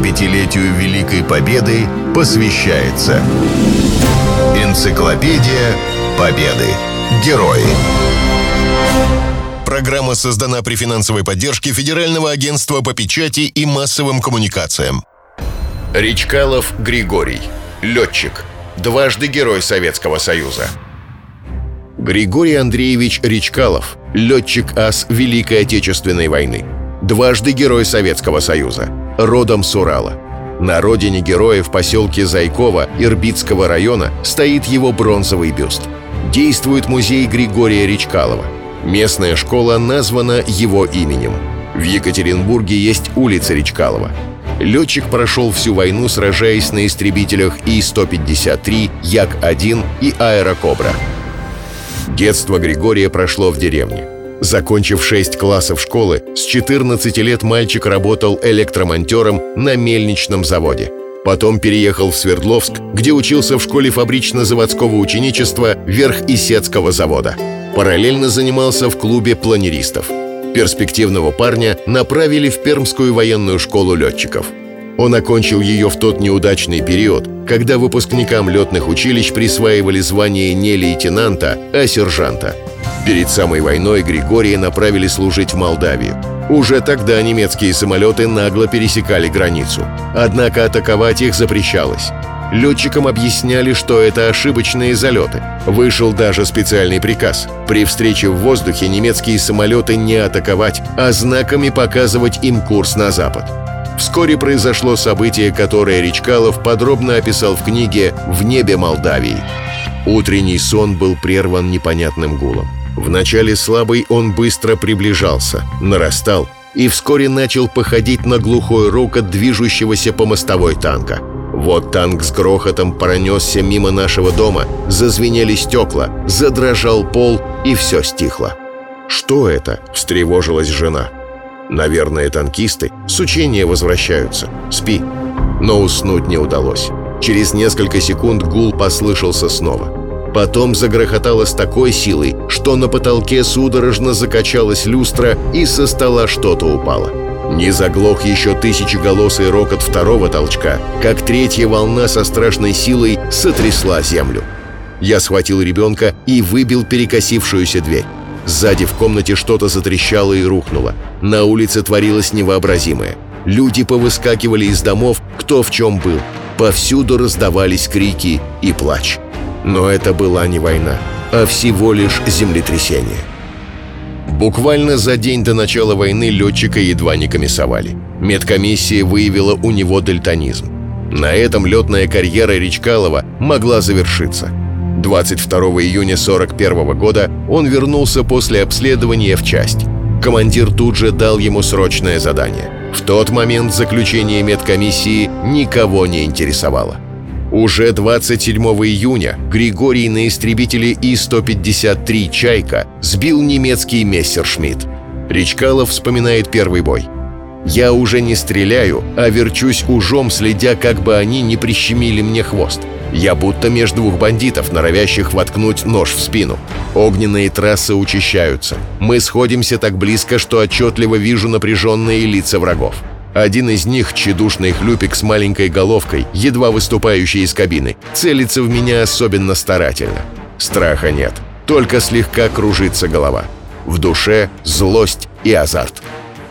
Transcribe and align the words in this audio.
75-летию 0.00 0.74
Великой 0.76 1.22
Победы 1.22 1.86
посвящается 2.14 3.22
Энциклопедия 4.56 5.76
Победы. 6.18 6.68
Герои. 7.24 7.64
Программа 9.66 10.14
создана 10.14 10.62
при 10.62 10.74
финансовой 10.74 11.22
поддержке 11.22 11.72
Федерального 11.72 12.30
агентства 12.30 12.80
по 12.80 12.94
печати 12.94 13.40
и 13.40 13.66
массовым 13.66 14.20
коммуникациям. 14.20 15.04
Речкалов 15.92 16.72
Григорий. 16.78 17.40
Летчик. 17.82 18.44
Дважды 18.78 19.26
Герой 19.26 19.60
Советского 19.60 20.18
Союза. 20.18 20.66
Григорий 21.98 22.54
Андреевич 22.54 23.20
Речкалов. 23.22 23.98
Летчик-ас 24.14 25.06
Великой 25.10 25.62
Отечественной 25.62 26.28
войны. 26.28 26.64
Дважды 27.02 27.52
Герой 27.52 27.84
Советского 27.84 28.40
Союза. 28.40 28.90
Родом 29.20 29.62
с 29.62 29.76
Урала. 29.76 30.14
На 30.60 30.80
родине 30.80 31.20
героя 31.20 31.62
в 31.62 31.70
поселке 31.70 32.24
Зайкова 32.24 32.88
Ирбитского 32.98 33.68
района 33.68 34.10
стоит 34.24 34.64
его 34.64 34.92
бронзовый 34.92 35.50
бюст. 35.50 35.82
Действует 36.32 36.88
музей 36.88 37.26
Григория 37.26 37.86
Речкалова. 37.86 38.46
Местная 38.82 39.36
школа 39.36 39.76
названа 39.76 40.42
его 40.46 40.86
именем. 40.86 41.34
В 41.74 41.82
Екатеринбурге 41.82 42.78
есть 42.78 43.10
улица 43.14 43.52
Речкалова. 43.52 44.10
Летчик 44.58 45.04
прошел 45.10 45.52
всю 45.52 45.74
войну, 45.74 46.08
сражаясь 46.08 46.72
на 46.72 46.86
истребителях 46.86 47.58
И-153, 47.66 48.90
Як-1 49.02 49.84
и 50.00 50.14
Аэрокобра. 50.18 50.94
Детство 52.16 52.58
Григория 52.58 53.10
прошло 53.10 53.50
в 53.50 53.58
деревне. 53.58 54.19
Закончив 54.40 55.04
6 55.04 55.36
классов 55.36 55.80
школы, 55.80 56.22
с 56.34 56.40
14 56.46 57.18
лет 57.18 57.42
мальчик 57.42 57.84
работал 57.84 58.40
электромонтером 58.42 59.42
на 59.54 59.76
мельничном 59.76 60.44
заводе. 60.44 60.90
Потом 61.26 61.60
переехал 61.60 62.10
в 62.10 62.16
Свердловск, 62.16 62.80
где 62.94 63.12
учился 63.12 63.58
в 63.58 63.62
школе 63.62 63.90
фабрично-заводского 63.90 64.96
ученичества 64.96 65.76
Верх-Исетского 65.84 66.90
завода. 66.90 67.36
Параллельно 67.76 68.30
занимался 68.30 68.88
в 68.88 68.96
клубе 68.96 69.36
планеристов. 69.36 70.08
Перспективного 70.54 71.32
парня 71.32 71.76
направили 71.86 72.48
в 72.48 72.62
Пермскую 72.62 73.12
военную 73.12 73.58
школу 73.58 73.94
летчиков. 73.94 74.46
Он 74.96 75.14
окончил 75.14 75.60
ее 75.60 75.90
в 75.90 75.98
тот 75.98 76.18
неудачный 76.18 76.80
период, 76.80 77.28
когда 77.46 77.76
выпускникам 77.76 78.48
летных 78.48 78.88
училищ 78.88 79.32
присваивали 79.32 80.00
звание 80.00 80.54
не 80.54 80.76
лейтенанта, 80.76 81.58
а 81.74 81.86
сержанта– 81.86 82.56
Перед 83.06 83.28
самой 83.28 83.60
войной 83.60 84.02
Григория 84.02 84.58
направили 84.58 85.06
служить 85.06 85.52
в 85.52 85.56
Молдавию. 85.56 86.16
Уже 86.48 86.80
тогда 86.80 87.22
немецкие 87.22 87.72
самолеты 87.72 88.26
нагло 88.26 88.66
пересекали 88.66 89.28
границу. 89.28 89.86
Однако 90.14 90.64
атаковать 90.64 91.22
их 91.22 91.34
запрещалось. 91.34 92.10
Летчикам 92.52 93.06
объясняли, 93.06 93.72
что 93.72 94.00
это 94.00 94.28
ошибочные 94.28 94.96
залеты. 94.96 95.40
Вышел 95.66 96.12
даже 96.12 96.44
специальный 96.44 97.00
приказ. 97.00 97.46
При 97.68 97.84
встрече 97.84 98.28
в 98.28 98.38
воздухе 98.38 98.88
немецкие 98.88 99.38
самолеты 99.38 99.96
не 99.96 100.16
атаковать, 100.16 100.82
а 100.96 101.12
знаками 101.12 101.68
показывать 101.68 102.42
им 102.42 102.60
курс 102.60 102.96
на 102.96 103.12
запад. 103.12 103.44
Вскоре 103.98 104.36
произошло 104.36 104.96
событие, 104.96 105.52
которое 105.52 106.00
Речкалов 106.00 106.62
подробно 106.62 107.16
описал 107.16 107.54
в 107.54 107.62
книге 107.62 108.14
«В 108.26 108.42
небе 108.42 108.76
Молдавии». 108.76 109.36
Утренний 110.06 110.58
сон 110.58 110.96
был 110.96 111.16
прерван 111.22 111.70
непонятным 111.70 112.38
гулом. 112.38 112.79
Вначале 112.96 113.56
слабый 113.56 114.06
он 114.08 114.32
быстро 114.32 114.76
приближался, 114.76 115.64
нарастал 115.80 116.48
и 116.74 116.88
вскоре 116.88 117.28
начал 117.28 117.68
походить 117.68 118.24
на 118.26 118.38
глухой 118.38 118.90
рокот 118.90 119.30
движущегося 119.30 120.12
по 120.12 120.26
мостовой 120.26 120.74
танка. 120.74 121.20
Вот 121.52 121.92
танк 121.92 122.22
с 122.22 122.32
грохотом 122.32 122.92
пронесся 122.92 123.60
мимо 123.60 123.90
нашего 123.90 124.32
дома, 124.32 124.64
зазвенели 124.88 125.54
стекла, 125.54 126.10
задрожал 126.26 127.04
пол, 127.04 127.40
и 127.64 127.74
все 127.74 128.02
стихло. 128.02 128.56
«Что 129.08 129.48
это?»— 129.48 129.80
встревожилась 129.92 130.68
жена. 130.68 131.10
«Наверное, 131.68 132.30
танкисты 132.30 132.92
с 133.06 133.18
учения 133.20 133.66
возвращаются. 133.66 134.48
Спи». 134.70 135.02
Но 135.60 135.80
уснуть 135.82 136.28
не 136.28 136.38
удалось. 136.38 136.88
Через 137.20 137.52
несколько 137.52 138.00
секунд 138.00 138.42
гул 138.42 138.72
послышался 138.72 139.48
снова. 139.48 139.99
Потом 140.34 140.74
загрохотало 140.74 141.44
с 141.44 141.52
такой 141.52 141.92
силой, 141.92 142.36
что 142.48 142.76
на 142.76 142.88
потолке 142.88 143.42
судорожно 143.42 144.14
закачалась 144.14 144.86
люстра 144.86 145.36
и 145.52 145.66
со 145.66 145.86
стола 145.86 146.28
что-то 146.28 146.66
упало. 146.66 147.10
Не 147.52 147.72
заглох 147.72 148.24
еще 148.24 148.54
тысячеголосый 148.54 149.50
рокот 149.50 149.82
второго 149.82 150.28
толчка, 150.28 150.78
как 151.02 151.22
третья 151.22 151.66
волна 151.66 152.06
со 152.06 152.22
страшной 152.22 152.72
силой 152.72 153.18
сотрясла 153.30 154.02
землю. 154.02 154.44
Я 155.00 155.18
схватил 155.18 155.60
ребенка 155.60 156.14
и 156.26 156.42
выбил 156.42 156.84
перекосившуюся 156.84 157.80
дверь. 157.80 158.04
Сзади 158.46 158.84
в 158.84 158.92
комнате 158.92 159.34
что-то 159.34 159.68
затрещало 159.68 160.32
и 160.32 160.44
рухнуло. 160.44 160.94
На 161.20 161.44
улице 161.44 161.82
творилось 161.82 162.32
невообразимое. 162.32 163.16
Люди 163.44 163.82
повыскакивали 163.82 164.66
из 164.66 164.80
домов, 164.82 165.20
кто 165.38 165.62
в 165.62 165.70
чем 165.70 165.98
был. 165.98 166.20
Повсюду 166.56 167.18
раздавались 167.18 167.88
крики 167.88 168.40
и 168.62 168.72
плач. 168.72 169.18
Но 169.64 169.88
это 169.88 170.14
была 170.14 170.46
не 170.46 170.58
война, 170.58 170.98
а 171.32 171.46
всего 171.46 171.92
лишь 171.92 172.20
землетрясение. 172.26 173.18
Буквально 174.28 174.96
за 174.96 175.16
день 175.16 175.44
до 175.44 175.54
начала 175.54 175.94
войны 175.94 176.30
летчика 176.30 176.80
едва 176.80 177.16
не 177.16 177.28
комиссовали. 177.28 177.96
Медкомиссия 178.20 179.04
выявила 179.04 179.54
у 179.54 179.70
него 179.70 180.00
дальтонизм. 180.00 180.66
На 181.10 181.32
этом 181.32 181.66
летная 181.66 182.06
карьера 182.06 182.52
Речкалова 182.52 183.24
могла 183.40 183.80
завершиться. 183.80 184.50
22 185.02 185.58
июня 185.82 186.14
1941 186.14 186.98
года 186.98 187.30
он 187.48 187.66
вернулся 187.66 188.22
после 188.22 188.62
обследования 188.62 189.36
в 189.36 189.42
часть. 189.42 189.86
Командир 190.22 190.72
тут 190.72 190.96
же 190.96 191.10
дал 191.10 191.38
ему 191.38 191.62
срочное 191.62 192.18
задание. 192.18 192.70
В 192.94 193.00
тот 193.02 193.30
момент 193.30 193.74
заключение 193.74 194.42
медкомиссии 194.42 195.30
никого 195.44 196.06
не 196.06 196.24
интересовало. 196.24 196.98
Уже 197.52 197.90
27 197.90 198.62
июня 198.62 199.36
Григорий 199.50 200.08
на 200.08 200.28
истребителе 200.28 200.92
И-153 200.92 202.30
«Чайка» 202.30 202.86
сбил 203.00 203.42
немецкий 203.42 204.04
мессершмитт. 204.04 204.86
Речкалов 205.28 205.90
вспоминает 205.90 206.48
первый 206.48 206.82
бой. 206.82 207.08
«Я 207.66 207.92
уже 207.92 208.20
не 208.20 208.36
стреляю, 208.36 209.02
а 209.16 209.28
верчусь 209.28 209.84
ужом, 209.88 210.30
следя, 210.30 210.76
как 210.76 211.02
бы 211.02 211.16
они 211.16 211.42
не 211.42 211.56
прищемили 211.56 212.22
мне 212.22 212.44
хвост. 212.44 212.80
Я 213.12 213.34
будто 213.34 213.68
между 213.68 213.96
двух 213.96 214.18
бандитов, 214.18 214.72
норовящих 214.72 215.32
воткнуть 215.32 215.84
нож 215.84 216.12
в 216.12 216.20
спину. 216.20 216.56
Огненные 216.94 217.50
трассы 217.50 217.94
учащаются. 217.94 218.76
Мы 219.00 219.18
сходимся 219.18 219.78
так 219.78 219.98
близко, 219.98 220.38
что 220.38 220.60
отчетливо 220.60 221.16
вижу 221.16 221.48
напряженные 221.48 222.26
лица 222.26 222.60
врагов. 222.60 222.94
Один 223.34 223.70
из 223.70 223.86
них, 223.86 224.12
тщедушный 224.12 224.72
хлюпик 224.72 225.14
с 225.14 225.22
маленькой 225.22 225.68
головкой, 225.68 226.26
едва 226.32 226.70
выступающий 226.70 227.44
из 227.44 227.54
кабины, 227.54 227.96
целится 228.12 228.62
в 228.62 228.68
меня 228.68 229.02
особенно 229.02 229.54
старательно. 229.54 230.20
Страха 230.58 231.12
нет, 231.12 231.32
только 231.66 232.00
слегка 232.00 232.48
кружится 232.48 233.06
голова. 233.06 233.44
В 233.86 233.98
душе 233.98 234.50
злость 234.64 235.28
и 235.44 235.52
азарт. 235.52 236.02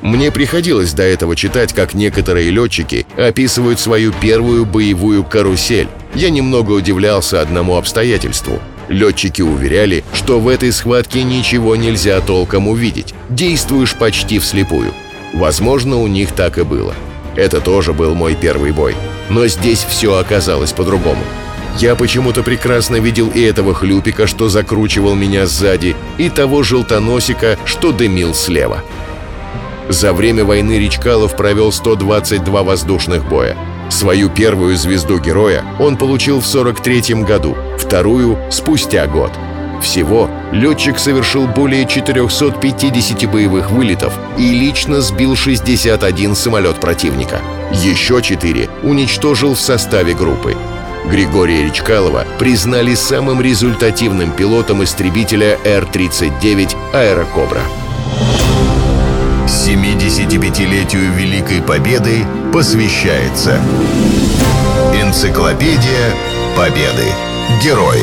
Мне 0.00 0.32
приходилось 0.32 0.94
до 0.94 1.04
этого 1.04 1.36
читать, 1.36 1.72
как 1.72 1.94
некоторые 1.94 2.50
летчики 2.50 3.06
описывают 3.16 3.78
свою 3.78 4.12
первую 4.12 4.66
боевую 4.66 5.22
карусель. 5.22 5.88
Я 6.14 6.30
немного 6.30 6.72
удивлялся 6.72 7.40
одному 7.40 7.76
обстоятельству. 7.76 8.60
Летчики 8.88 9.42
уверяли, 9.42 10.02
что 10.12 10.40
в 10.40 10.48
этой 10.48 10.72
схватке 10.72 11.22
ничего 11.22 11.76
нельзя 11.76 12.20
толком 12.20 12.66
увидеть. 12.66 13.14
Действуешь 13.30 13.94
почти 13.94 14.40
вслепую. 14.40 14.92
Возможно, 15.32 15.96
у 15.98 16.06
них 16.06 16.32
так 16.32 16.58
и 16.58 16.62
было. 16.62 16.94
Это 17.36 17.60
тоже 17.60 17.92
был 17.92 18.14
мой 18.14 18.34
первый 18.34 18.72
бой. 18.72 18.94
Но 19.30 19.46
здесь 19.46 19.84
все 19.88 20.16
оказалось 20.16 20.72
по-другому. 20.72 21.22
Я 21.78 21.94
почему-то 21.94 22.42
прекрасно 22.42 22.96
видел 22.96 23.30
и 23.34 23.40
этого 23.40 23.72
хлюпика, 23.72 24.26
что 24.26 24.50
закручивал 24.50 25.14
меня 25.14 25.46
сзади, 25.46 25.96
и 26.18 26.28
того 26.28 26.62
желтоносика, 26.62 27.58
что 27.64 27.92
дымил 27.92 28.34
слева. 28.34 28.82
За 29.88 30.12
время 30.12 30.44
войны 30.44 30.78
Речкалов 30.78 31.34
провел 31.34 31.72
122 31.72 32.62
воздушных 32.62 33.26
боя. 33.26 33.56
Свою 33.88 34.28
первую 34.28 34.76
звезду 34.76 35.18
героя 35.18 35.64
он 35.78 35.96
получил 35.96 36.40
в 36.40 36.46
43 36.46 37.24
году, 37.24 37.56
вторую— 37.78 38.38
спустя 38.50 39.06
год— 39.06 39.32
всего 39.82 40.30
летчик 40.52 40.98
совершил 40.98 41.46
более 41.46 41.86
450 41.86 43.30
боевых 43.30 43.70
вылетов 43.70 44.14
и 44.38 44.52
лично 44.52 45.00
сбил 45.00 45.36
61 45.36 46.34
самолет 46.34 46.80
противника. 46.80 47.40
Еще 47.72 48.22
4 48.22 48.70
уничтожил 48.82 49.54
в 49.54 49.60
составе 49.60 50.14
группы. 50.14 50.56
Григория 51.10 51.64
Речкалова 51.64 52.26
признали 52.38 52.94
самым 52.94 53.40
результативным 53.40 54.30
пилотом 54.32 54.84
истребителя 54.84 55.58
Р-39 55.64 56.76
«Аэрокобра». 56.92 57.62
70 59.48 60.28
75-летию 60.28 61.12
Великой 61.12 61.62
Победы 61.62 62.24
посвящается 62.52 63.60
Энциклопедия 64.94 66.14
Победы. 66.56 67.06
Герои. 67.62 68.02